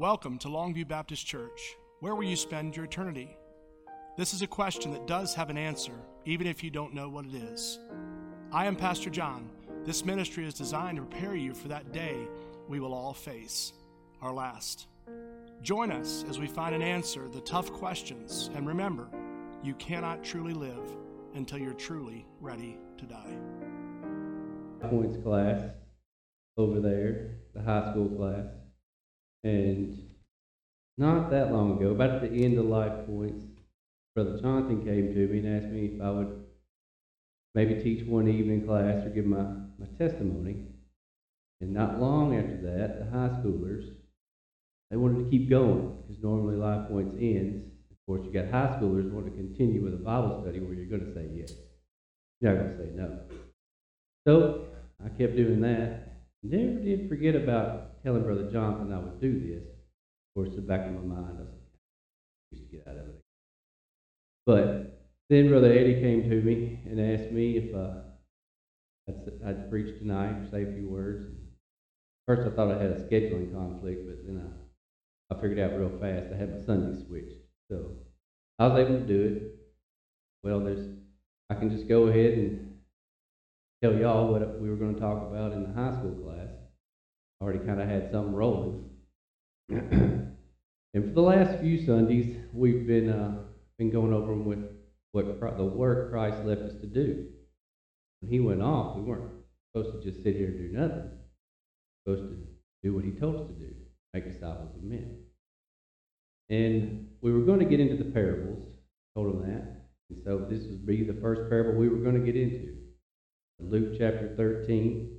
[0.00, 1.76] Welcome to Longview Baptist Church.
[1.98, 3.36] Where will you spend your eternity?
[4.16, 5.92] This is a question that does have an answer,
[6.24, 7.78] even if you don't know what it is.
[8.50, 9.50] I am Pastor John.
[9.84, 12.16] This ministry is designed to prepare you for that day
[12.66, 13.74] we will all face,
[14.22, 14.86] our last.
[15.60, 19.06] Join us as we find an answer to the tough questions, and remember,
[19.62, 20.96] you cannot truly live
[21.34, 23.36] until you're truly ready to die.
[24.80, 25.62] Points class
[26.56, 28.46] over there, the high school class.
[29.42, 30.10] And
[30.98, 33.44] not that long ago, about at the end of Life Points,
[34.14, 36.44] Brother Jonathan came to me and asked me if I would
[37.54, 39.42] maybe teach one evening class or give my,
[39.78, 40.66] my testimony.
[41.60, 43.88] And not long after that, the high schoolers,
[44.90, 47.64] they wanted to keep going because normally Life Points ends.
[47.90, 50.86] Of course, you got high schoolers want to continue with a Bible study where you're
[50.86, 51.52] going to say yes.
[52.40, 53.18] You're not going to say no.
[54.26, 54.66] So
[55.04, 56.08] I kept doing that.
[56.42, 59.64] Never did forget about telling Brother Jonathan I would do this.
[59.64, 63.20] Of course, the back of my mind, I used to get out of it.
[64.46, 68.00] But then Brother Eddie came to me and asked me if uh,
[69.08, 71.26] I'd, I'd preach tonight say a few words.
[72.26, 75.90] First, I thought I had a scheduling conflict, but then I, I figured out real
[76.00, 77.36] fast I had my Sunday switched.
[77.70, 77.92] So
[78.58, 79.42] I was able to do it.
[80.42, 80.86] Well, there's
[81.50, 82.78] I can just go ahead and
[83.82, 86.59] tell y'all what we were going to talk about in the high school class.
[87.40, 88.84] Already kind of had something rolling.
[89.68, 90.34] and
[90.94, 93.38] for the last few Sundays, we've been uh,
[93.78, 94.64] been going over them with
[95.12, 97.26] what the work Christ left us to do.
[98.20, 99.30] When he went off, we weren't
[99.72, 101.10] supposed to just sit here and do nothing.
[102.06, 102.46] We were supposed to
[102.82, 103.74] do what he told us to do,
[104.12, 105.16] make disciples of men.
[106.50, 108.66] And we were going to get into the parables,
[109.14, 109.86] told them that.
[110.10, 112.76] And so this would be the first parable we were going to get into.
[113.60, 115.16] Luke chapter 13,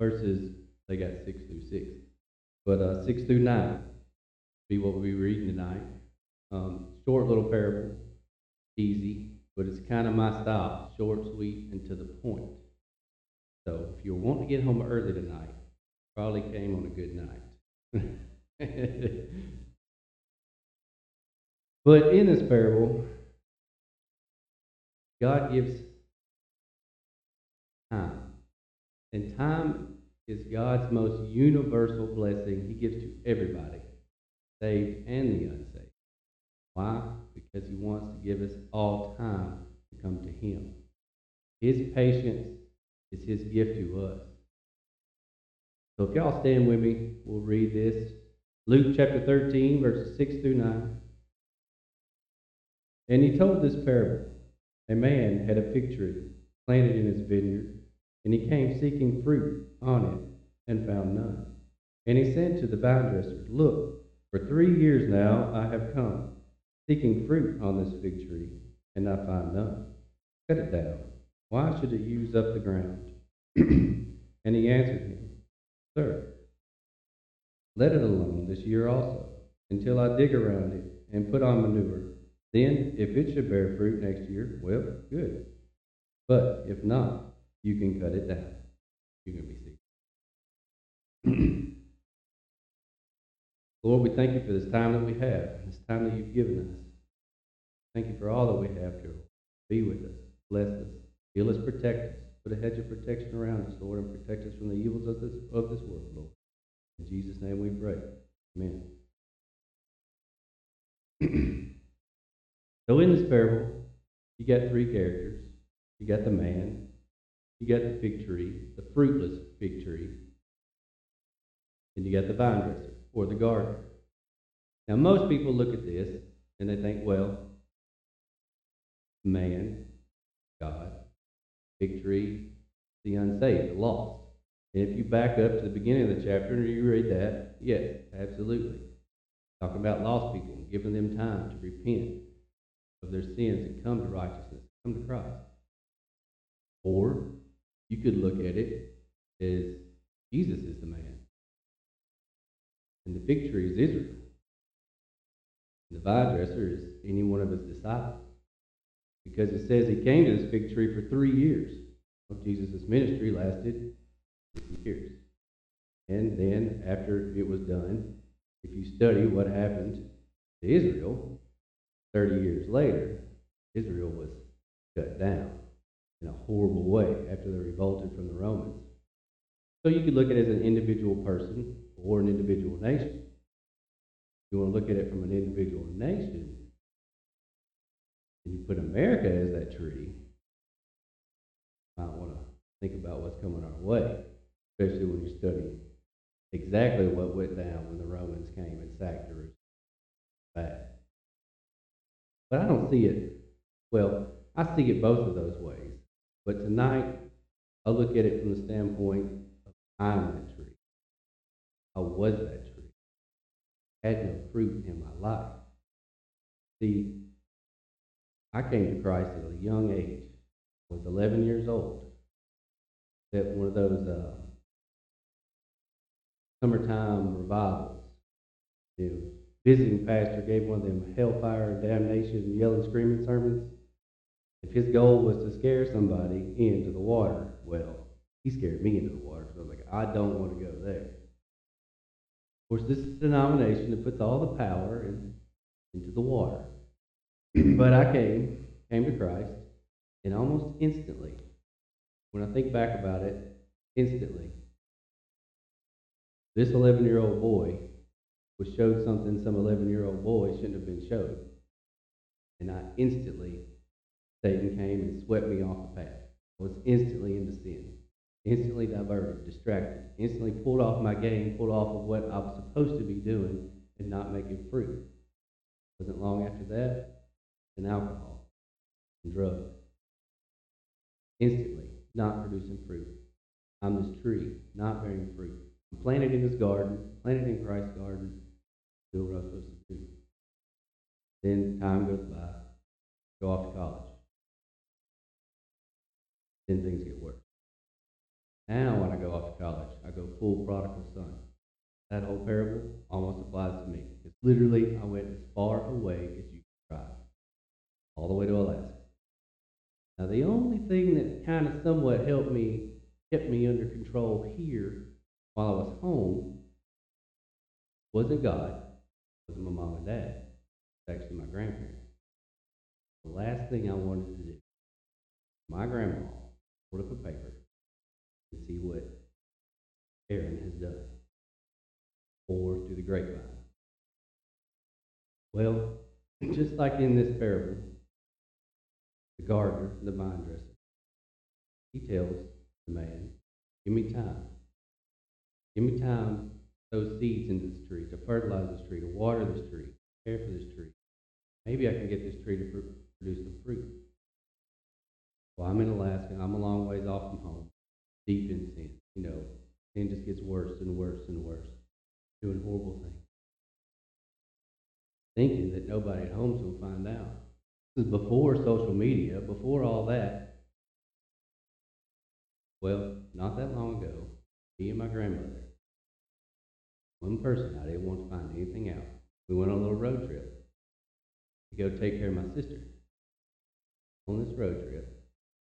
[0.00, 0.52] verses,
[0.88, 1.90] they got 6 through 6.
[2.66, 3.84] But uh, 6 through 9
[4.68, 5.82] be what we'll be reading tonight.
[6.50, 7.96] Um, short little parable,
[8.76, 12.50] easy, but it's kind of my style short, sweet, and to the point.
[13.66, 15.50] So if you're wanting to get home early tonight,
[16.14, 17.40] probably came on a good night.
[21.84, 23.04] but in this parable,
[25.20, 25.80] God gives
[27.90, 28.32] time.
[29.12, 29.93] And time
[30.26, 33.80] is God's most universal blessing He gives to everybody,
[34.60, 35.90] saved and the unsaved.
[36.74, 37.02] Why?
[37.34, 39.58] Because He wants to give us all time
[39.90, 40.74] to come to Him.
[41.60, 42.58] His patience
[43.12, 44.20] is His gift to us.
[45.96, 48.12] So if y'all stand with me, we'll read this.
[48.66, 50.96] Luke chapter 13, verses 6 through 9.
[53.08, 54.30] And he told this parable.
[54.90, 56.30] A man had a fig tree
[56.66, 57.73] planted in his vineyard
[58.24, 61.46] and he came seeking fruit on it, and found none.
[62.06, 66.30] And he said to the vine dresser, Look, for three years now I have come,
[66.88, 68.50] seeking fruit on this fig tree,
[68.96, 69.86] and I find none.
[70.48, 70.98] Cut it down.
[71.48, 73.12] Why should it use up the ground?
[73.56, 75.28] and he answered him,
[75.96, 76.34] Sir,
[77.76, 79.26] let it alone this year also,
[79.70, 82.14] until I dig around it and put on manure.
[82.52, 85.46] Then, if it should bear fruit next year, well, good.
[86.28, 87.33] But if not,
[87.64, 88.54] you can cut it down.
[89.24, 89.58] You're going to be
[91.24, 91.48] seated.
[93.82, 96.60] Lord, we thank you for this time that we have, this time that you've given
[96.60, 96.76] us.
[97.94, 99.14] Thank you for all that we have to
[99.68, 100.16] be with us,
[100.50, 100.88] bless us,
[101.34, 102.16] heal us, protect us.
[102.44, 105.22] Put a hedge of protection around us, Lord, and protect us from the evils of
[105.22, 106.28] this, of this world, Lord.
[106.98, 107.96] In Jesus' name we pray.
[108.58, 108.82] Amen.
[112.86, 113.86] so in this parable,
[114.36, 115.40] you got three characters.
[115.98, 116.88] You got the man,
[117.64, 120.10] you got the fig tree, the fruitless fig tree,
[121.96, 123.78] and you got the vine dresser or the gardener.
[124.86, 126.08] Now, most people look at this
[126.60, 127.38] and they think, well,
[129.24, 129.86] man,
[130.60, 130.92] God,
[131.80, 132.50] fig tree,
[133.04, 134.20] the unsaved, the lost.
[134.74, 137.56] And if you back up to the beginning of the chapter and you read that,
[137.60, 138.78] yes, absolutely.
[139.62, 142.16] Talking about lost people, and giving them time to repent
[143.02, 145.28] of their sins and come to righteousness, come to Christ.
[146.82, 147.28] Or
[147.94, 148.92] you could look at it
[149.40, 149.76] as
[150.32, 151.18] Jesus is the man.
[153.06, 154.16] And the fig tree is Israel.
[155.90, 158.20] And the vine dresser is any one of his disciples.
[159.24, 161.72] Because it says he came to this fig tree for three years.
[162.28, 163.92] Well, Jesus' ministry lasted
[164.84, 165.12] years.
[166.08, 168.16] And then, after it was done,
[168.62, 170.10] if you study what happened
[170.62, 171.40] to Israel
[172.12, 173.20] 30 years later,
[173.74, 174.28] Israel was
[174.96, 175.63] cut down
[176.22, 178.82] in a horrible way after they revolted from the Romans.
[179.82, 183.24] So you could look at it as an individual person or an individual nation.
[184.50, 186.56] you want to look at it from an individual nation,
[188.44, 190.14] and you put America as that tree, you
[191.96, 192.38] might want to
[192.80, 194.24] think about what's coming our way,
[194.78, 195.78] especially when you study
[196.52, 199.54] exactly what went down when the Romans came and sacked Jerusalem.
[200.54, 201.00] But
[202.60, 203.32] I don't see it,
[203.90, 205.93] well, I see it both of those ways.
[206.46, 207.20] But tonight,
[207.86, 209.30] I look at it from the standpoint
[209.66, 210.74] of I'm that tree.
[211.96, 212.90] I was that tree.
[214.04, 215.52] I had no fruit in my life.
[216.82, 217.14] See,
[218.52, 220.22] I came to Christ at a young age.
[220.90, 222.12] I was 11 years old.
[223.32, 224.30] At one of those uh,
[226.62, 228.04] summertime revivals.
[228.96, 229.22] The
[229.64, 233.73] visiting pastor gave one of them hellfire and damnation, yelling, screaming sermons.
[234.66, 238.08] If his goal was to scare somebody into the water, well,
[238.44, 240.72] he scared me into the water because I was like, I don't want to go
[240.82, 241.10] there.
[242.62, 245.34] Of course, this is a denomination that puts all the power in,
[245.92, 246.64] into the water.
[247.54, 249.52] but I came, came to Christ,
[250.24, 251.34] and almost instantly,
[252.32, 253.54] when I think back about it,
[253.96, 254.50] instantly,
[256.56, 257.80] this 11 year old boy
[258.58, 261.38] was showed something some 11 year old boy shouldn't have been showed.
[262.60, 263.60] And I instantly,
[264.44, 266.20] Satan came and swept me off the path.
[266.60, 267.94] I was instantly into sin,
[268.44, 272.98] instantly diverted, distracted, instantly pulled off my game, pulled off of what I was supposed
[272.98, 275.02] to be doing and not making fruit.
[275.98, 277.22] Wasn't long after that,
[277.78, 278.50] and alcohol
[279.24, 279.70] and drugs.
[281.40, 283.08] Instantly, not producing fruit.
[283.80, 285.58] I'm this tree, not bearing fruit.
[285.90, 288.42] I'm planted in his garden, planted in Christ's garden,
[289.14, 290.06] do what I'm supposed to do.
[291.42, 292.48] Then time goes by,
[293.40, 294.13] go off to college.
[296.68, 297.36] Then things get worse.
[298.68, 301.34] Now, when I go off to college, I go full prodigal son.
[302.10, 304.04] That whole parable almost applies to me.
[304.24, 307.16] It's literally, I went as far away as you could drive,
[308.16, 308.92] all the way to Alaska.
[310.18, 312.90] Now, the only thing that kind of somewhat helped me,
[313.32, 315.06] kept me under control here
[315.54, 316.58] while I was home
[318.12, 318.80] wasn't God,
[319.48, 320.42] wasn't my mom and dad.
[320.46, 321.98] It was actually my grandparents.
[323.24, 324.54] The last thing I wanted to do,
[325.68, 326.28] my grandma
[326.94, 327.52] put up a paper
[328.52, 329.02] and see what
[330.30, 331.04] Aaron has done,
[332.48, 333.40] or through the grapevine.
[335.52, 335.94] Well,
[336.52, 337.76] just like in this parable,
[339.38, 340.76] the gardener, the vine dresser,
[341.92, 342.36] he tells
[342.86, 343.30] the man,
[343.84, 344.46] Give me time.
[345.74, 346.52] Give me time
[346.90, 349.88] those seeds into this tree, to fertilize this tree, to water this tree,
[350.24, 350.90] care for this tree.
[351.66, 352.88] Maybe I can get this tree to pr-
[353.20, 354.03] produce some fruit.
[355.56, 356.36] Well, I'm in Alaska.
[356.40, 357.70] I'm a long ways off from home,
[358.26, 358.90] deep in sin.
[359.14, 359.42] You know,
[359.94, 361.66] sin just gets worse and worse and worse,
[362.42, 363.22] doing horrible things.
[365.36, 367.28] Thinking that nobody at home's going to find out.
[367.94, 370.56] This is before social media, before all that.
[372.80, 374.26] Well, not that long ago,
[374.78, 375.64] me and my grandmother,
[377.20, 379.04] one person, I didn't want to find anything out.
[379.48, 380.66] We went on a little road trip
[381.70, 382.80] to go take care of my sister.
[384.26, 385.23] On this road trip,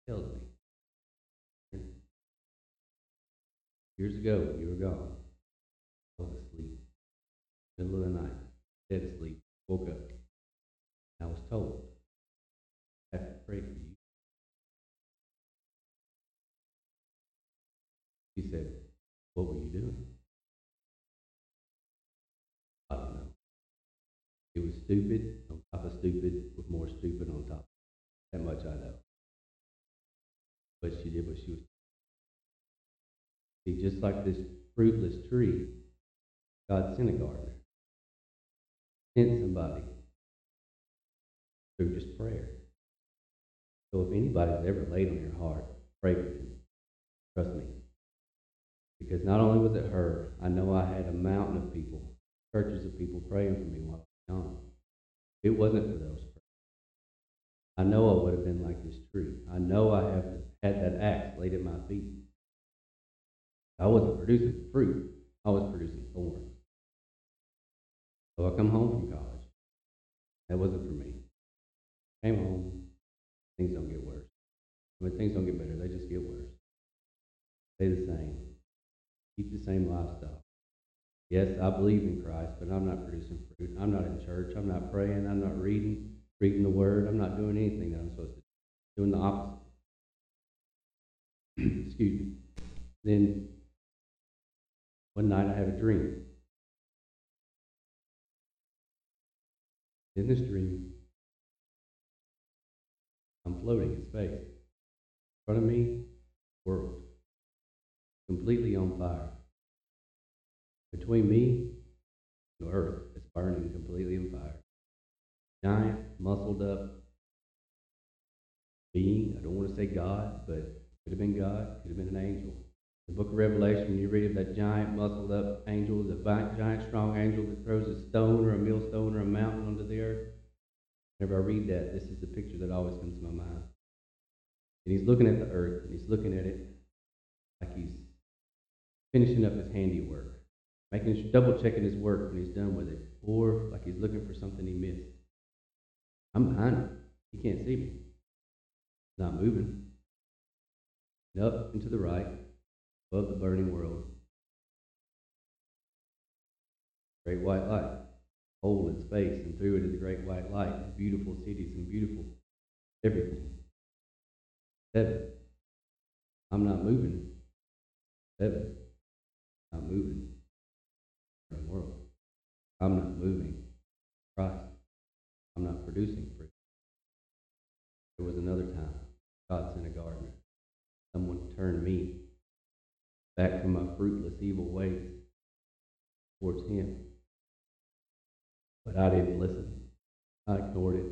[0.07, 1.79] me,
[3.97, 5.15] years ago when you were gone,
[6.19, 6.79] I was asleep,
[7.77, 8.37] middle of the night,
[8.89, 9.97] dead asleep, woke up.
[11.21, 11.81] I was told,
[13.13, 13.95] I have to pray for you.
[18.35, 18.67] He said,
[19.33, 20.05] What were you doing?
[22.91, 23.27] I don't know.
[24.55, 27.65] It was stupid on top of stupid with more stupid on top.
[28.33, 28.93] That much I know.
[30.81, 31.59] But she did what she was.
[33.65, 34.37] See, just like this
[34.75, 35.67] fruitless tree,
[36.69, 37.53] God sent a gardener.
[39.17, 39.83] Sent somebody
[41.77, 42.49] through just prayer.
[43.93, 45.65] So if anybody's ever laid on your heart,
[46.01, 46.51] pray for them.
[47.33, 47.63] Trust me.
[48.99, 52.01] Because not only was it her, I know I had a mountain of people,
[52.53, 54.57] churches of people praying for me while I was gone.
[55.43, 56.21] It wasn't for those.
[57.77, 59.33] I know I would have been like this tree.
[59.53, 60.25] I know I have
[60.63, 62.24] had that axe laid at my feet.
[63.79, 65.11] I wasn't producing fruit.
[65.45, 66.53] I was producing thorns.
[68.37, 69.43] So I come home from college.
[70.49, 71.13] That wasn't for me.
[72.23, 72.87] Came home.
[73.57, 74.27] Things don't get worse.
[74.99, 76.49] When things don't get better, they just get worse.
[77.75, 78.37] Stay the same.
[79.35, 80.41] Keep the same lifestyle.
[81.29, 83.75] Yes, I believe in Christ, but I'm not producing fruit.
[83.79, 84.53] I'm not in church.
[84.55, 85.27] I'm not praying.
[85.27, 87.07] I'm not reading, reading the Word.
[87.07, 88.43] I'm not doing anything that I'm supposed to do.
[88.97, 89.59] Doing the opposite.
[91.87, 92.31] Excuse me.
[93.03, 93.47] Then
[95.15, 96.23] one night I had a dream.
[100.17, 100.91] In this dream,
[103.45, 104.41] I'm floating in space.
[104.41, 106.03] In front of me,
[106.65, 107.01] world,
[108.27, 109.29] completely on fire.
[110.91, 111.69] Between me
[112.59, 114.55] and earth, it's burning completely on fire.
[115.63, 116.91] Giant, muscled up
[118.93, 119.35] being.
[119.37, 120.55] I don't want to say God, but
[121.03, 122.64] could have been God, could have been an angel.
[123.07, 126.15] The book of Revelation, when you read of that giant, muscled up angel, the
[126.57, 130.01] giant, strong angel that throws a stone or a millstone or a mountain onto the
[130.01, 130.27] earth.
[131.17, 133.63] Whenever I read that, this is the picture that always comes to my mind.
[134.85, 136.75] And he's looking at the earth, and he's looking at it
[137.61, 137.93] like he's
[139.13, 140.41] finishing up his handiwork,
[140.91, 144.33] making double checking his work when he's done with it, or like he's looking for
[144.33, 145.09] something he missed.
[146.33, 146.97] I'm behind him.
[147.31, 147.91] He can't see me.
[149.17, 149.83] Not moving.
[151.41, 152.27] Up and to the right,
[153.11, 154.03] above the burning world.
[157.25, 157.91] Great white light.
[158.61, 160.97] Hole in space, and through it is a great white light.
[160.97, 162.25] Beautiful cities and beautiful
[163.03, 163.49] everything.
[164.93, 165.29] Heaven.
[166.51, 167.31] I'm not moving.
[168.39, 168.75] Heaven.
[169.71, 170.29] Not moving.
[171.51, 171.93] Burning world.
[172.79, 173.63] I'm not moving.
[174.35, 174.53] Christ.
[175.55, 176.49] I'm not producing fruit.
[178.17, 178.93] There was another time
[179.49, 180.31] God sent a gardener.
[181.13, 182.15] Someone turned me
[183.37, 185.01] back from my fruitless evil ways
[186.39, 186.97] towards Him.
[188.85, 189.81] But I didn't listen.
[190.47, 191.05] I ignored it.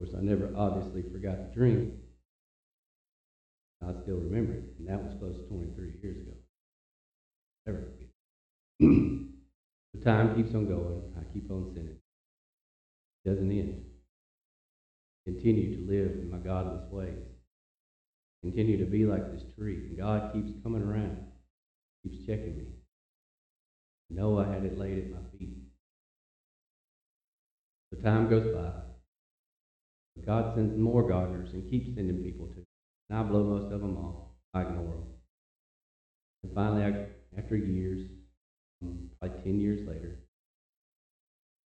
[0.00, 1.98] Of course, I never obviously forgot the dream.
[3.82, 6.36] I still remember it, and that was close to 23 years ago.
[7.66, 8.08] Never forget.
[9.94, 11.02] the time keeps on going.
[11.18, 11.98] I keep on sinning.
[13.24, 13.84] It doesn't end.
[15.24, 17.35] Continue to live in my godless ways.
[18.42, 19.88] Continue to be like this tree.
[19.88, 21.18] And God keeps coming around,
[22.02, 22.66] keeps checking me.
[24.18, 25.56] I had it laid at my feet.
[27.90, 28.70] The time goes by.
[30.24, 32.64] God sends more gardeners and keeps sending people to.
[33.10, 34.28] And I blow most of them off.
[34.54, 35.04] I ignore them.
[36.42, 38.08] And finally, I, after years,
[38.82, 40.20] um, probably 10 years later,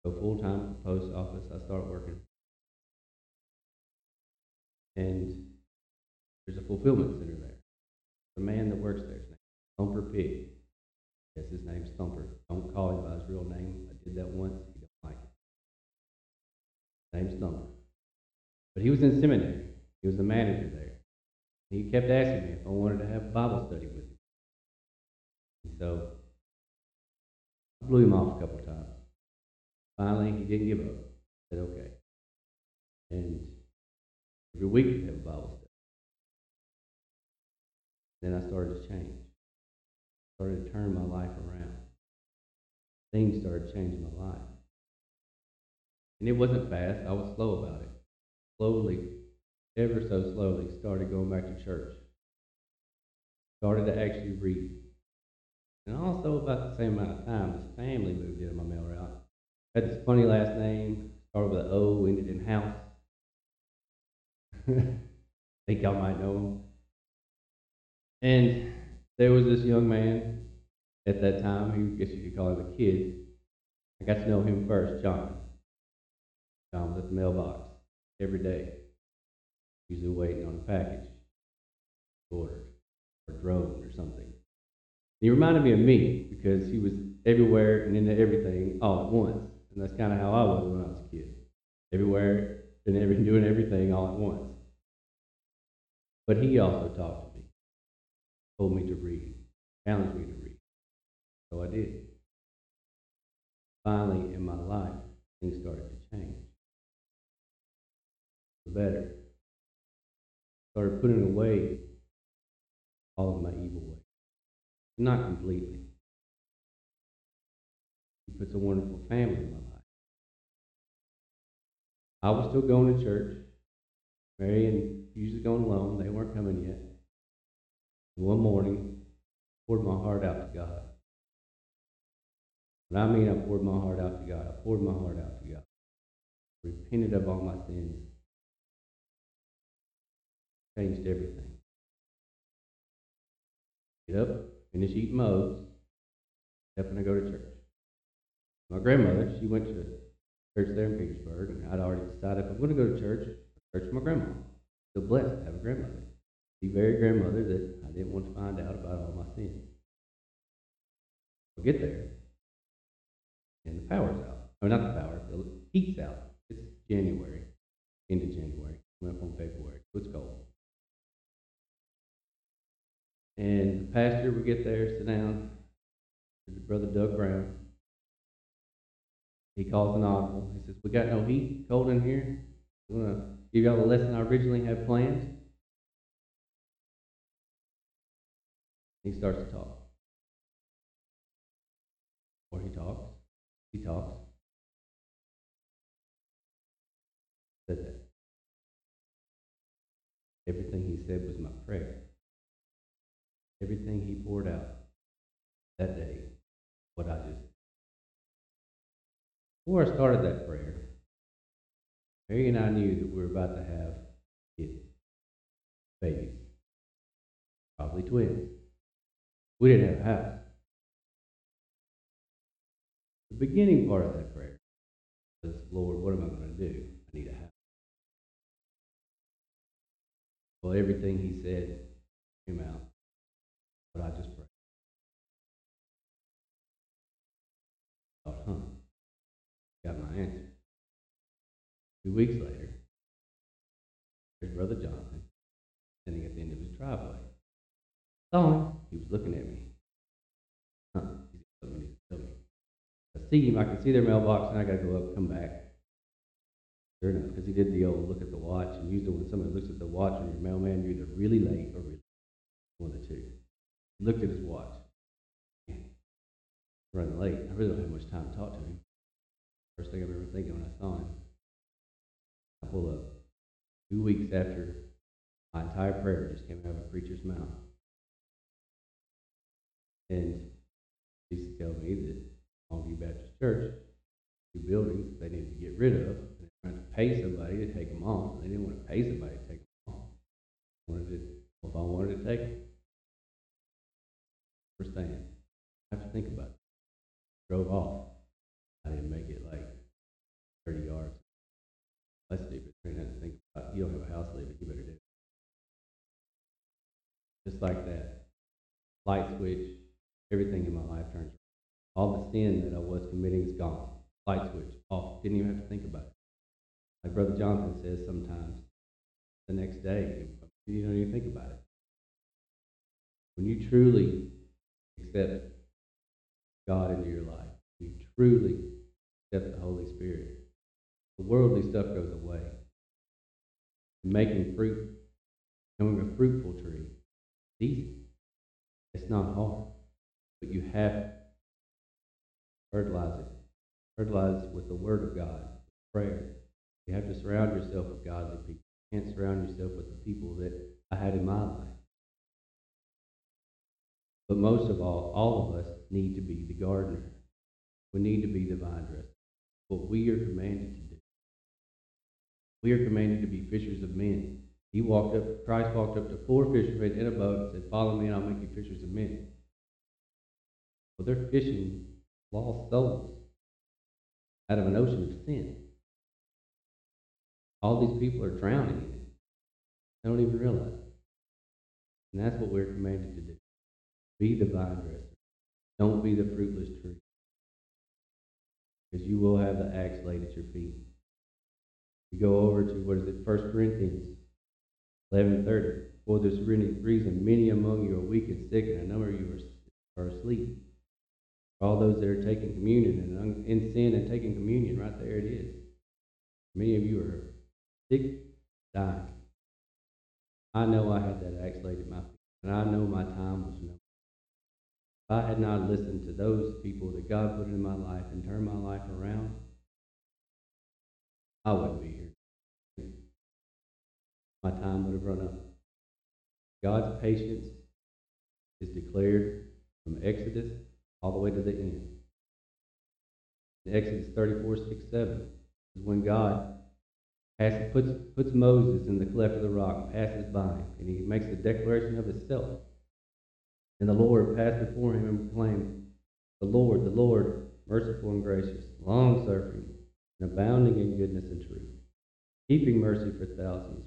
[0.04, 1.44] go full time at the post office.
[1.54, 2.20] I start working.
[4.96, 5.47] And
[6.48, 7.56] there's a fulfillment center there.
[8.36, 9.36] The man that works there, his name
[9.76, 10.46] Thumper Pig.
[11.36, 12.26] Yes, his name's Thumper.
[12.48, 13.86] Don't call him by his real name.
[13.90, 14.54] I did that once.
[14.72, 15.28] He don't like it.
[17.12, 17.66] His name's Thumper.
[18.74, 19.66] But he was in seminary.
[20.00, 20.92] He was the manager there.
[21.68, 24.18] He kept asking me if I wanted to have Bible study with him.
[25.64, 26.12] And so
[27.82, 28.86] I blew him off a couple times.
[29.98, 30.94] Finally, he didn't give up.
[31.50, 31.88] Said, okay.
[33.10, 33.48] And
[34.56, 35.57] every week we have a Bible study.
[38.22, 39.14] Then I started to change.
[40.36, 41.76] Started to turn my life around.
[43.12, 44.42] Things started changing my life.
[46.20, 47.06] And it wasn't fast.
[47.06, 47.88] I was slow about it.
[48.58, 49.08] Slowly,
[49.76, 51.94] ever so slowly, started going back to church.
[53.62, 54.70] Started to actually read.
[55.86, 59.22] And also, about the same amount of time, this family moved into my mail route.
[59.74, 62.74] Had this funny last name, started with an O, ended in house.
[64.66, 66.67] think y'all might know him.
[68.22, 68.72] And
[69.16, 70.48] there was this young man
[71.06, 73.26] at that time, who I guess you could call him a kid.
[74.00, 75.36] I got to know him first, John.
[76.72, 77.68] John was at the mailbox
[78.20, 78.74] every day,
[79.88, 81.08] usually waiting on a package
[82.30, 82.66] ordered
[83.28, 84.32] or drone or something.
[85.20, 86.92] He reminded me of me because he was
[87.26, 89.50] everywhere and into everything all at once.
[89.74, 91.34] And that's kind of how I was when I was a kid.
[91.92, 94.52] Everywhere and every, doing everything all at once.
[96.26, 97.27] But he also talked
[98.58, 99.34] told me to read,
[99.86, 100.56] challenged me to read.
[101.52, 102.06] So I did.
[103.84, 104.98] Finally, in my life,
[105.40, 106.36] things started to change.
[108.64, 109.14] For better.
[110.72, 111.78] Started putting away
[113.16, 113.98] all of my evil ways.
[114.98, 115.80] Not completely.
[118.26, 119.82] He puts a wonderful family in my life.
[122.22, 123.36] I was still going to church.
[124.38, 126.02] Mary and usually going alone.
[126.02, 126.87] They weren't coming yet.
[128.18, 128.96] One morning,
[129.68, 130.80] poured my heart out to God.
[132.88, 135.40] When I mean I poured my heart out to God, I poured my heart out
[135.40, 135.62] to God.
[136.64, 138.08] Repented of all my sins.
[140.76, 141.52] Changed everything.
[144.08, 144.30] Get up,
[144.72, 145.62] finish eating oats,
[146.72, 147.54] step and I go to church.
[148.68, 149.74] My grandmother, she went to
[150.56, 153.28] church there in Petersburg, and I'd already decided if I'm going to go to church,
[153.72, 154.24] church with my grandma.
[154.94, 156.07] Feel blessed to have a grandmother.
[156.60, 159.62] The very grandmother that I didn't want to find out about all my sins.
[161.56, 162.06] We'll get there,
[163.66, 164.50] and the power's out.
[164.62, 165.20] Oh, not the power.
[165.30, 166.16] The heat's out.
[166.50, 166.60] It's
[166.90, 167.44] January,
[168.10, 168.78] end of January.
[169.00, 169.80] Coming up on February.
[169.92, 170.46] So it's cold.
[173.36, 175.50] And the pastor would get there, sit down.
[176.66, 177.54] Brother Doug Brown.
[179.54, 180.52] He calls an audible.
[180.54, 182.44] He says, "We got no heat, cold in here.
[182.90, 185.37] I'm gonna give y'all the lesson I originally had planned."
[189.08, 189.78] He starts to talk.
[192.50, 193.14] Or he talks.
[193.72, 194.20] He talks.
[197.66, 198.06] Said that.
[200.46, 201.94] Everything he said was my prayer.
[203.62, 204.76] Everything he poured out
[205.78, 206.18] that day,
[206.94, 207.40] what I just.
[209.64, 210.90] Before I started that prayer,
[212.28, 213.94] Mary and I knew that we were about to have
[214.58, 214.82] kids,
[216.02, 216.36] babies,
[217.78, 218.57] probably twins.
[219.60, 220.38] We didn't have a house.
[223.30, 224.58] The beginning part of that prayer
[225.42, 226.84] was, Lord, what am I going to do?
[227.12, 227.50] I need a house.
[230.62, 231.80] Well, everything he said
[232.46, 232.82] came out,
[233.94, 234.48] but I just prayed.
[238.24, 238.52] Thought, huh,
[239.84, 240.52] got my answer.
[242.04, 242.74] Two weeks later,
[244.40, 245.22] there's Brother Jonathan
[246.02, 247.27] standing at the end of his driveway.
[248.32, 249.58] He was looking at me.
[250.94, 251.02] Huh.
[253.16, 253.58] I see him.
[253.58, 255.64] I can see their mailbox, and I got to go up, come back.
[257.02, 259.54] Sure enough, because he did the old look at the watch, and usually when somebody
[259.54, 262.00] looks at the watch on your mailman, you're either really late or really
[262.78, 263.22] one of the two.
[263.98, 264.74] He looked at his watch.
[265.68, 265.84] Man,
[266.92, 267.38] running late.
[267.50, 268.80] I really don't have much time to talk to him.
[269.76, 271.08] First thing I remember thinking when I saw him.
[272.64, 273.04] I pull up.
[273.90, 274.76] Two weeks after
[275.54, 277.67] my entire prayer just came out of a preacher's mouth.
[280.10, 280.50] And
[281.30, 282.22] he used to tell me that
[282.72, 283.74] Longview Baptist Church,
[284.54, 286.16] two buildings they needed to get rid of.
[286.40, 288.40] They wanted to pay somebody to take them off.
[288.40, 290.08] They didn't want to pay somebody to take them off.
[290.86, 291.20] Wanted to,
[291.64, 292.60] if I wanted to take them,
[294.78, 295.18] first thing,
[295.92, 296.56] I have to think about it.
[297.50, 298.06] Drove off.
[298.86, 299.66] I didn't make it like
[300.66, 301.14] 30 yards.
[302.30, 302.74] Let's leave it.
[302.84, 304.56] I had to think about You don't have a house, leave it.
[304.60, 305.02] You better do it.
[307.48, 308.26] Just like that.
[309.06, 309.77] Light switch.
[310.32, 311.32] Everything in my life turns.
[311.94, 313.88] All the sin that I was committing is gone.
[314.26, 315.22] Light switch off.
[315.22, 316.12] Didn't even have to think about it.
[317.04, 318.62] Like Brother Jonathan says sometimes,
[319.46, 320.26] the next day,
[320.66, 321.60] you don't even think about it.
[323.36, 324.28] When you truly
[325.00, 325.46] accept
[326.66, 327.46] God into your life,
[327.80, 328.58] you truly
[329.32, 330.40] accept the Holy Spirit,
[331.16, 332.42] the worldly stuff goes away.
[334.04, 334.90] Making fruit,
[335.78, 337.94] becoming a fruitful tree, it's easy.
[338.94, 339.68] It's not hard.
[340.40, 341.10] But you have to
[342.72, 343.26] fertilize it.
[343.96, 345.48] Fertilize it with the Word of God,
[345.92, 346.36] prayer.
[346.86, 348.62] You have to surround yourself with godly people.
[348.92, 350.52] You can't surround yourself with the people that
[350.90, 351.68] I had in my life.
[354.28, 357.10] But most of all, all of us need to be the gardener.
[357.92, 359.08] We need to be the vine dresser.
[359.68, 360.96] What we are commanded to do.
[362.62, 364.42] We are commanded to be fishers of men.
[364.72, 367.96] He walked up, Christ walked up to four fishermen in a boat and said, Follow
[367.96, 369.28] me and I'll make you fishers of men.
[370.98, 371.86] Well, they're fishing
[372.32, 373.10] lost souls
[374.50, 375.56] out of an ocean of sin.
[377.62, 379.08] All these people are drowning in it.
[380.02, 380.72] They don't even realize.
[382.12, 383.36] And that's what we're commanded to do.
[384.18, 385.14] Be the vine dresser.
[385.78, 386.96] Don't be the fruitless tree.
[388.90, 390.74] Because you will have the axe laid at your feet.
[392.10, 394.16] You go over to, what is it, 1 Corinthians
[395.12, 395.84] 11.30.
[396.06, 399.38] For this reason, many among you are weak and sick, and a number of you
[399.98, 400.56] are, are asleep.
[401.60, 405.24] All those that are taking communion and in sin and taking communion, right there it
[405.24, 405.56] is.
[406.54, 407.34] Many of you are
[407.90, 408.24] sick,
[408.72, 409.08] dying.
[410.54, 413.44] I know I had that axe laid at my feet, and I know my time
[413.44, 413.80] was numbered.
[415.08, 418.24] If I had not listened to those people that God put in my life and
[418.24, 419.34] turned my life around,
[421.44, 422.12] I wouldn't be here.
[424.42, 425.34] My time would have run up.
[426.62, 427.48] God's patience
[428.60, 429.48] is declared
[429.84, 430.52] from Exodus
[431.02, 431.88] all the way to the end.
[433.66, 435.28] In Exodus 34, 6, 7
[435.76, 436.54] is when God
[437.38, 441.36] puts, puts Moses in the cleft of the rock, passes by and he makes a
[441.36, 442.60] declaration of himself.
[443.80, 445.86] And the Lord passed before him and proclaimed,
[446.40, 449.66] The Lord, the Lord, merciful and gracious, long suffering,
[450.20, 451.68] and abounding in goodness and truth,
[452.48, 453.84] keeping mercy for thousands,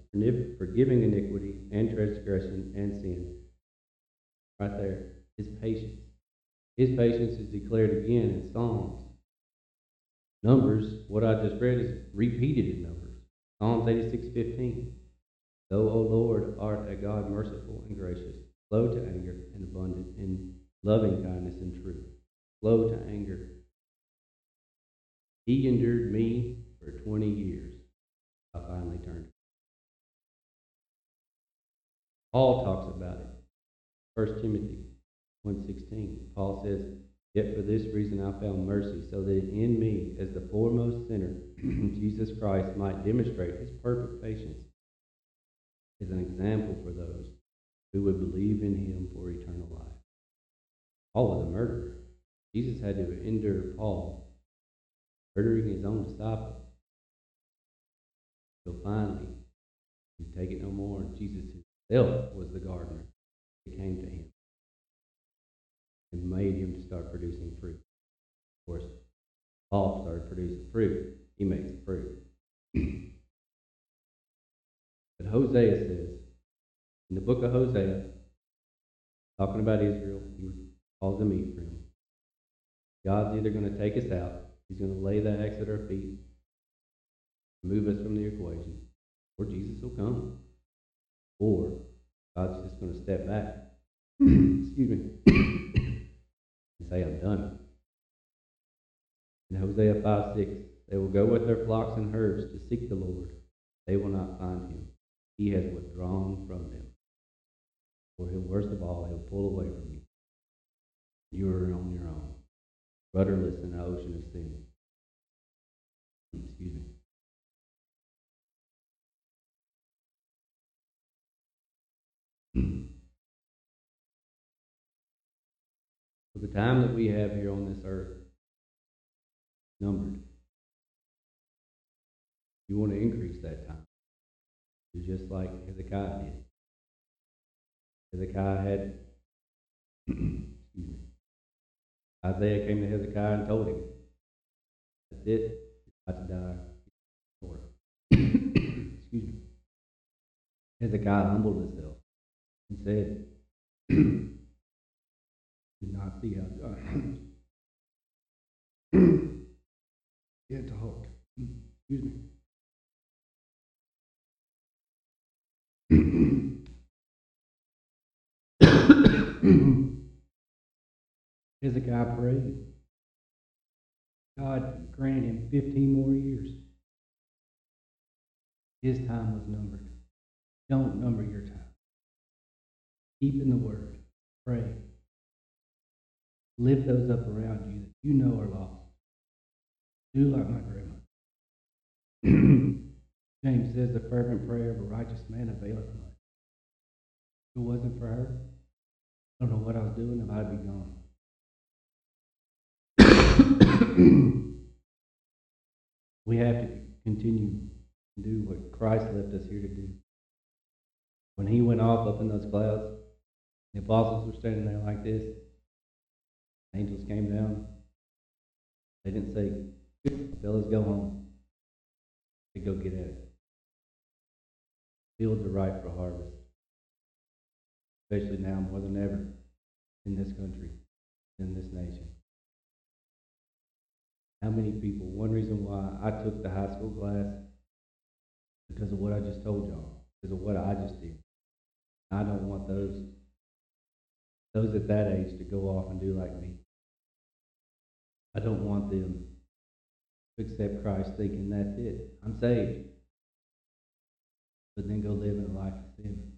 [0.57, 3.37] forgiving iniquity and transgression and sin.
[4.59, 6.10] Right there, his patience.
[6.77, 9.03] His patience is declared again in Psalms
[10.43, 13.13] Numbers, what I just read is repeated in Numbers.
[13.59, 14.95] Psalms 86, 15.
[15.69, 18.35] Thou, O Lord, art a God merciful and gracious,
[18.67, 22.03] slow to anger and abundant in loving kindness and truth,
[22.59, 23.51] slow to anger.
[25.45, 27.73] He endured me for 20 years.
[28.55, 29.27] I finally turned.
[32.31, 33.27] Paul talks about it.
[34.15, 34.90] 1 Timothy
[35.45, 36.17] 1.16.
[36.35, 36.81] Paul says,
[37.33, 41.33] Yet for this reason I found mercy, so that in me, as the foremost sinner,
[41.59, 44.59] Jesus Christ might demonstrate his perfect patience
[46.01, 47.27] as an example for those
[47.93, 49.95] who would believe in him for eternal life.
[51.13, 51.97] Paul was a murderer.
[52.53, 54.27] Jesus had to endure Paul
[55.35, 56.61] murdering his own disciples.
[58.65, 59.27] So finally,
[60.19, 61.01] you take it no more.
[61.01, 61.45] and Jesus
[61.89, 63.05] himself was the gardener.
[63.65, 64.30] He came to him
[66.11, 67.79] and made him to start producing fruit.
[67.79, 68.83] Of course,
[69.69, 71.17] Paul started producing fruit.
[71.37, 72.17] He makes the fruit.
[75.19, 76.09] but Hosea says,
[77.09, 78.05] in the book of Hosea,
[79.39, 80.49] talking about Israel, he
[80.99, 81.79] calls them Ephraim.
[83.05, 85.87] God's either going to take us out, he's going to lay the axe at our
[85.87, 86.19] feet,
[87.63, 88.81] move us from the equation,
[89.37, 90.39] or Jesus will come.
[91.39, 91.79] Or
[92.37, 93.55] God's just going to step back.
[94.21, 95.73] Excuse me
[96.91, 97.59] say, I'm done.
[99.49, 100.49] In Hosea 5 6,
[100.89, 103.35] they will go with their flocks and herds to seek the Lord.
[103.87, 104.87] They will not find him.
[105.37, 106.87] He has withdrawn from them.
[108.17, 110.01] For he'll, worst of all, he'll pull away from you.
[111.31, 112.35] You are on your own,
[113.13, 114.63] rudderless in the ocean of sin.
[116.33, 116.90] Excuse me.
[126.41, 128.17] The time that we have here on this earth
[129.79, 130.19] numbered.
[132.67, 133.85] You want to increase that time.
[134.93, 136.33] Do just like Hezekiah did.
[138.11, 138.93] Hezekiah had,
[140.07, 140.95] excuse me,
[142.25, 143.83] Isaiah came to Hezekiah and told him,
[145.11, 146.71] that's it, you're about to die.
[148.11, 149.41] excuse me.
[150.81, 151.97] Hezekiah humbled himself
[152.69, 153.25] and said,
[155.87, 156.77] not see how God
[160.51, 161.05] can't talk.
[161.89, 162.11] Excuse me.
[171.61, 172.55] Hezekiah prayed.
[174.37, 176.51] God granted him 15 more years.
[178.81, 179.89] His time was numbered.
[180.69, 181.65] Don't number your time.
[183.19, 183.97] Keep in the Word.
[184.45, 184.63] Pray.
[186.61, 188.83] Lift those up around you that you know are lost.
[190.13, 190.93] Do like my grandma.
[193.43, 196.13] James says the fervent prayer of a righteous man availeth much.
[197.49, 198.37] If it wasn't for her,
[199.41, 200.97] I don't know what I was doing if I'd be gone.
[206.27, 206.67] we have to
[207.03, 207.59] continue
[208.17, 209.89] to do what Christ left us here to do.
[211.37, 212.83] When he went off up in those clouds,
[213.73, 215.23] the apostles were standing there like this.
[216.75, 217.67] Angels came down.
[219.03, 219.51] They didn't say,
[220.41, 221.27] fellas, go home.
[222.53, 223.31] They go get at it.
[225.17, 226.35] Fields are ripe for harvest,
[228.09, 229.27] especially now more than ever
[230.05, 230.71] in this country,
[231.39, 232.07] in this nation.
[234.41, 237.27] How many people, one reason why I took the high school class,
[238.69, 241.17] because of what I just told y'all, because of what I just did.
[242.11, 243.03] I don't want those
[244.53, 246.55] those at that age to go off and do like me.
[248.35, 249.25] I don't want them
[250.37, 252.13] to accept Christ thinking that's it.
[252.23, 252.87] I'm saved.
[254.75, 256.31] But then go live in a life of sin.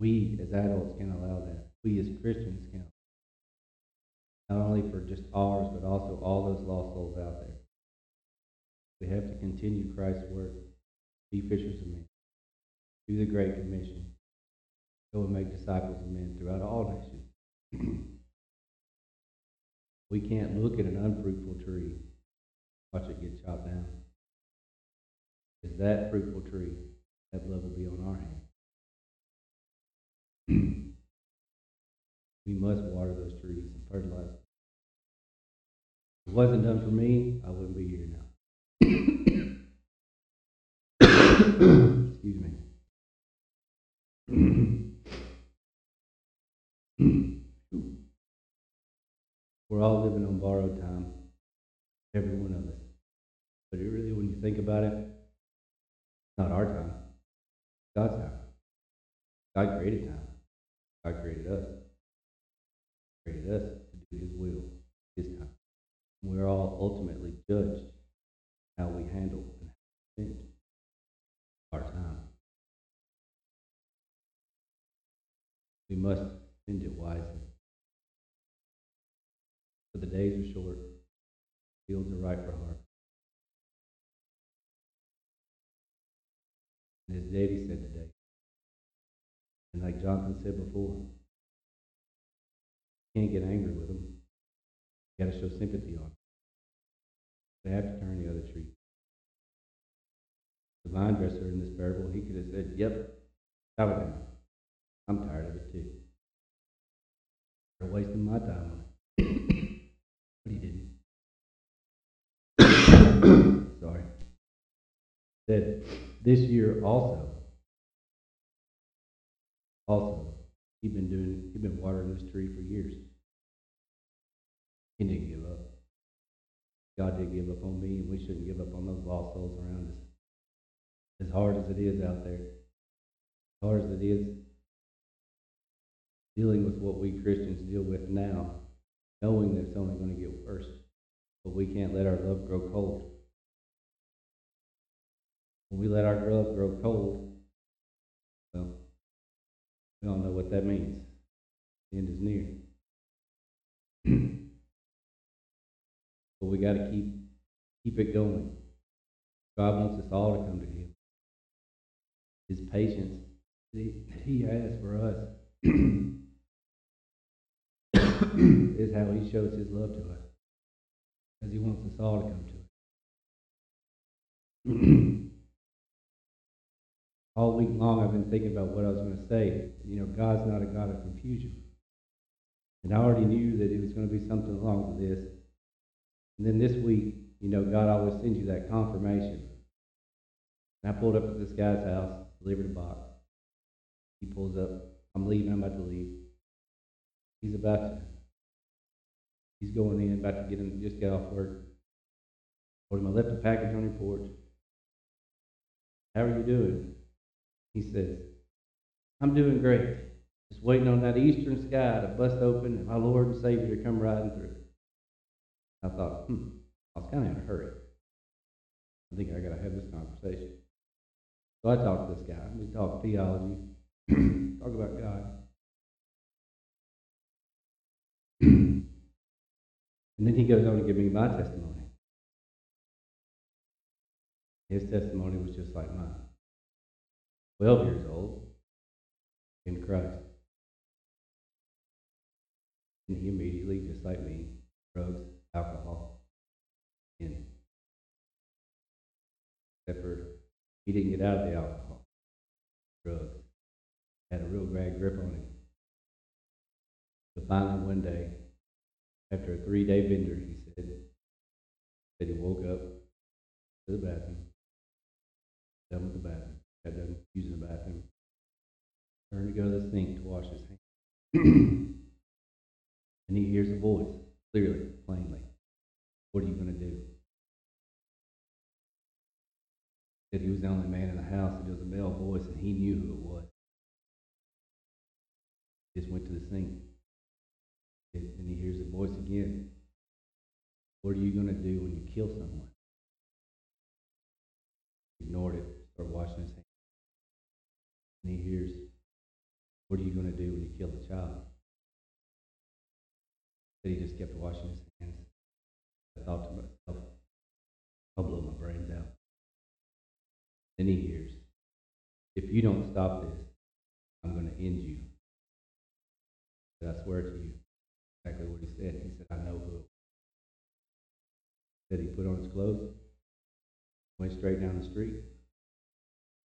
[0.00, 1.68] We as adults can allow that.
[1.82, 2.84] We as Christians can.
[4.50, 7.56] Not only for just ours, but also all those lost souls out there.
[9.00, 10.52] We have to continue Christ's work.
[11.32, 12.04] Be fishers of men.
[13.08, 14.12] Do the Great Commission.
[15.14, 17.08] Go and make disciples of men throughout all
[17.72, 18.04] nations.
[20.10, 21.96] We can't look at an unfruitful tree,
[22.92, 23.88] watch it get chopped down.
[25.62, 26.76] Is that fruitful tree,
[27.32, 28.44] that blood will be on our hands.
[32.46, 34.36] we must water those trees and fertilize them.
[36.26, 38.24] If it wasn't done for me, I wouldn't be here now.
[42.10, 42.36] Excuse
[44.28, 44.80] me.
[49.70, 51.12] We're all living on borrowed time.
[52.14, 52.80] every one of us.
[53.70, 55.28] But it really, when you think about it, it's
[56.38, 56.92] not our time,
[57.96, 58.32] God's time.
[59.56, 60.28] God created time.
[61.04, 61.66] God created us.
[63.24, 64.64] Created us to do His will,
[65.16, 65.48] His time.
[66.22, 67.84] We're all ultimately judged
[68.78, 69.74] how we handle and how
[70.18, 70.38] we spend
[71.72, 72.18] our time.
[75.90, 76.22] We must
[76.64, 77.43] spend it wisely.
[80.04, 80.76] The days are short,
[81.88, 82.84] fields are ripe for harvest.
[87.08, 88.08] And as Davy said today,
[89.72, 91.06] and like Jonathan said before,
[93.14, 94.04] you can't get angry with them.
[95.16, 96.16] You got to show sympathy on them.
[97.64, 98.66] They have to turn the other cheek.
[100.84, 103.08] The vine dresser in this parable, he could have said, Yep,
[103.72, 104.08] stop it.
[105.08, 105.86] I'm tired of it too.
[107.80, 108.84] They're wasting my time on it.
[110.44, 110.90] but he didn't.
[113.80, 114.02] Sorry.
[115.48, 115.84] Said
[116.22, 117.28] this year also,
[119.86, 120.34] also,
[120.80, 122.94] he'd been doing, he'd been watering this tree for years.
[124.98, 125.58] He didn't give up.
[126.98, 129.58] God didn't give up on me, and we shouldn't give up on those lost souls
[129.58, 131.26] around us.
[131.26, 134.26] As hard as it is out there, as hard as it is
[136.36, 138.54] dealing with what we Christians deal with now,
[139.22, 140.66] knowing that it's only going to get worse.
[141.44, 143.13] But we can't let our love grow cold.
[145.68, 147.32] When we let our love grow cold,
[148.52, 148.68] well,
[150.02, 151.04] we all know what that means.
[151.90, 152.46] The end is near.
[156.40, 157.06] but we got to keep
[157.82, 158.56] keep it going.
[159.56, 160.94] God wants us all to come to Him.
[162.48, 163.22] His patience
[163.72, 165.16] He, he has for us
[168.78, 170.20] is how He shows His love to us,
[171.40, 172.44] because He wants us all to come
[174.66, 175.30] to Him.
[177.36, 179.70] all week long, I've been thinking about what I was going to say.
[179.86, 181.56] You know, God's not a God of confusion.
[182.84, 185.24] And I already knew that it was going to be something along with this.
[186.38, 189.48] And then this week, you know, God always sends you that confirmation.
[190.82, 193.08] And I pulled up at this guy's house, delivered a box.
[194.20, 194.70] He pulls up.
[195.14, 195.52] I'm leaving.
[195.52, 196.12] I'm about to leave.
[197.42, 197.98] He's about to.
[199.60, 201.64] He's going in, about to get in, just get off work.
[202.90, 204.26] Told him I left a package on your porch.
[206.14, 206.94] How are you doing?
[207.74, 208.18] He says,
[209.20, 209.96] I'm doing great.
[210.52, 213.82] Just waiting on that eastern sky to bust open and my Lord and Savior to
[213.82, 214.54] come riding through.
[215.82, 216.48] I thought, hmm,
[216.96, 217.72] I was kind of in a hurry.
[219.12, 220.52] I think I got to have this conversation.
[221.62, 222.46] So I talked to this guy.
[222.54, 223.56] We talked theology,
[224.60, 225.24] talk about God.
[228.40, 228.86] and
[230.18, 231.82] then he goes on to give me my testimony.
[234.68, 236.23] His testimony was just like mine.
[237.64, 238.46] 12 years old
[239.64, 240.22] in Christ.
[243.08, 244.48] And he immediately, just like me,
[244.94, 245.24] drugs,
[245.54, 246.20] alcohol,
[247.20, 247.46] and
[249.80, 250.26] Except for
[250.84, 252.06] he didn't get out of the alcohol,
[253.02, 253.32] drugs.
[254.30, 255.46] Had a real bad grip on him.
[257.34, 258.28] But finally, one day,
[259.32, 260.90] after a three day bender, he said,
[262.20, 262.80] that he woke up
[263.86, 264.48] to the bathroom,
[265.90, 266.53] done with the bathroom,
[266.84, 268.02] got done using the bathroom,
[269.32, 270.80] turned to go to the sink to wash his hands.
[273.28, 274.12] and he hears a voice,
[274.52, 275.38] clearly, plainly.
[276.32, 277.00] What are you going to do?
[280.30, 281.58] Said he was the only man in the house.
[281.60, 283.44] and It was a male voice, and he knew who it was.
[285.96, 286.80] Just went to the sink.
[288.14, 289.70] And he hears the voice again.
[291.02, 292.68] What are you going to do when you kill someone?
[295.20, 296.63] Ignored it, started washing his hands.
[298.24, 298.70] And he hears,
[299.88, 301.42] What are you going to do when you kill a child?
[303.82, 305.26] But he just kept washing his hands.
[306.18, 307.04] I thought to myself,
[308.16, 309.08] I'll blow my brains out.
[310.78, 311.32] Then he hears,
[312.34, 313.38] If you don't stop this,
[314.24, 314.96] I'm going to end you.
[316.80, 317.52] But I swear to you,
[318.24, 319.02] exactly what he said.
[319.04, 319.84] He said, I know who.
[321.90, 322.88] Said he put on his clothes,
[324.18, 325.20] went straight down the street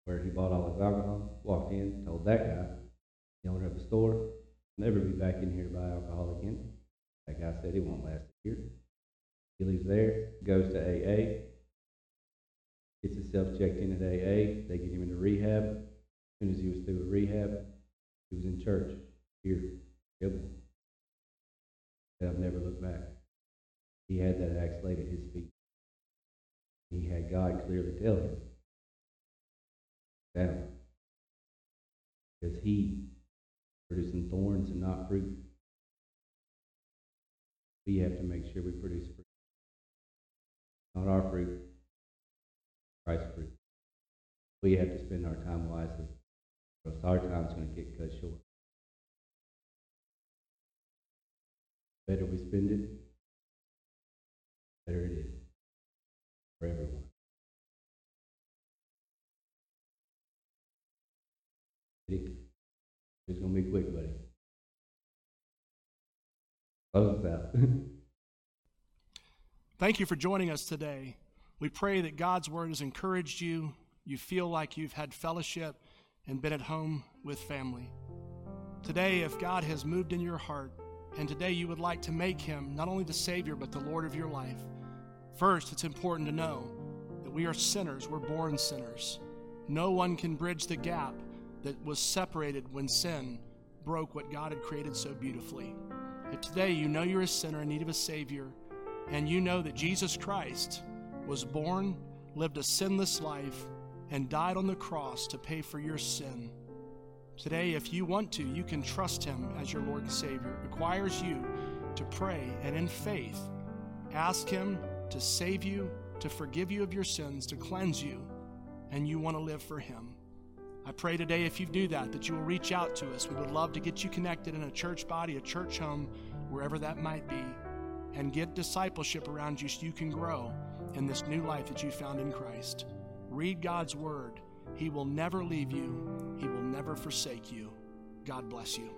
[0.09, 2.67] where he bought all his alcohol, walked in, told that guy,
[3.45, 4.31] the owner of the store,
[4.79, 6.73] never be back in here to buy alcohol again.
[7.27, 8.57] That guy said he won't last a year.
[9.59, 11.45] He leaves there, goes to AA,
[13.03, 14.65] gets himself checked in at AA.
[14.67, 15.77] They get him into rehab.
[15.77, 17.67] As soon as he was through with rehab,
[18.31, 18.91] he was in church
[19.43, 19.61] here.
[20.23, 20.33] Said,
[22.23, 23.01] I've never looked back.
[24.09, 25.51] He had that axe laid at his feet.
[26.91, 28.37] He had God clearly tell him,
[30.39, 30.69] down.
[32.41, 33.09] Because he
[33.89, 35.37] producing thorns and not fruit.
[37.87, 39.25] We have to make sure we produce fruit.
[40.95, 41.61] Not our fruit,
[43.07, 43.53] Christ's fruit.
[44.63, 46.07] We have to spend our time wisely,
[46.85, 48.35] or else our time's going to get cut short.
[52.09, 52.89] better we spend it,
[54.87, 55.27] better it is
[56.59, 57.05] for everyone.
[62.09, 62.39] Ready?
[63.29, 64.09] It's gonna be quick, buddy.
[66.95, 67.55] Us out.
[69.79, 71.17] Thank you for joining us today.
[71.61, 73.75] We pray that God's word has encouraged you.
[74.05, 75.77] You feel like you've had fellowship
[76.27, 77.91] and been at home with family.
[78.83, 80.73] Today, if God has moved in your heart,
[81.19, 84.07] and today you would like to make him not only the Savior, but the Lord
[84.07, 84.61] of your life,
[85.37, 86.71] first, it's important to know
[87.25, 88.09] that we are sinners.
[88.09, 89.19] We're born sinners.
[89.69, 91.15] No one can bridge the gap
[91.63, 93.39] that was separated when sin
[93.85, 95.75] broke what God had created so beautifully.
[96.33, 98.47] If today you know you're a sinner in need of a Savior,
[99.11, 100.83] and you know that Jesus Christ
[101.27, 101.97] was born,
[102.35, 103.67] lived a sinless life,
[104.11, 106.51] and died on the cross to pay for your sin.
[107.37, 110.59] Today, if you want to, you can trust Him as your Lord and Savior.
[110.61, 111.45] It requires you
[111.95, 113.39] to pray and in faith
[114.15, 114.79] ask Him
[115.11, 115.91] to save you,
[116.21, 118.21] to forgive you of your sins, to cleanse you,
[118.91, 120.15] and you want to live for Him.
[120.89, 123.29] I pray today, if you do that, that you will reach out to us.
[123.29, 126.09] We would love to get you connected in a church body, a church home,
[126.49, 127.45] wherever that might be,
[128.15, 130.51] and get discipleship around you so you can grow
[130.95, 132.87] in this new life that you found in Christ.
[133.29, 134.41] Read God's Word.
[134.77, 137.71] He will never leave you, He will never forsake you.
[138.25, 138.89] God bless you.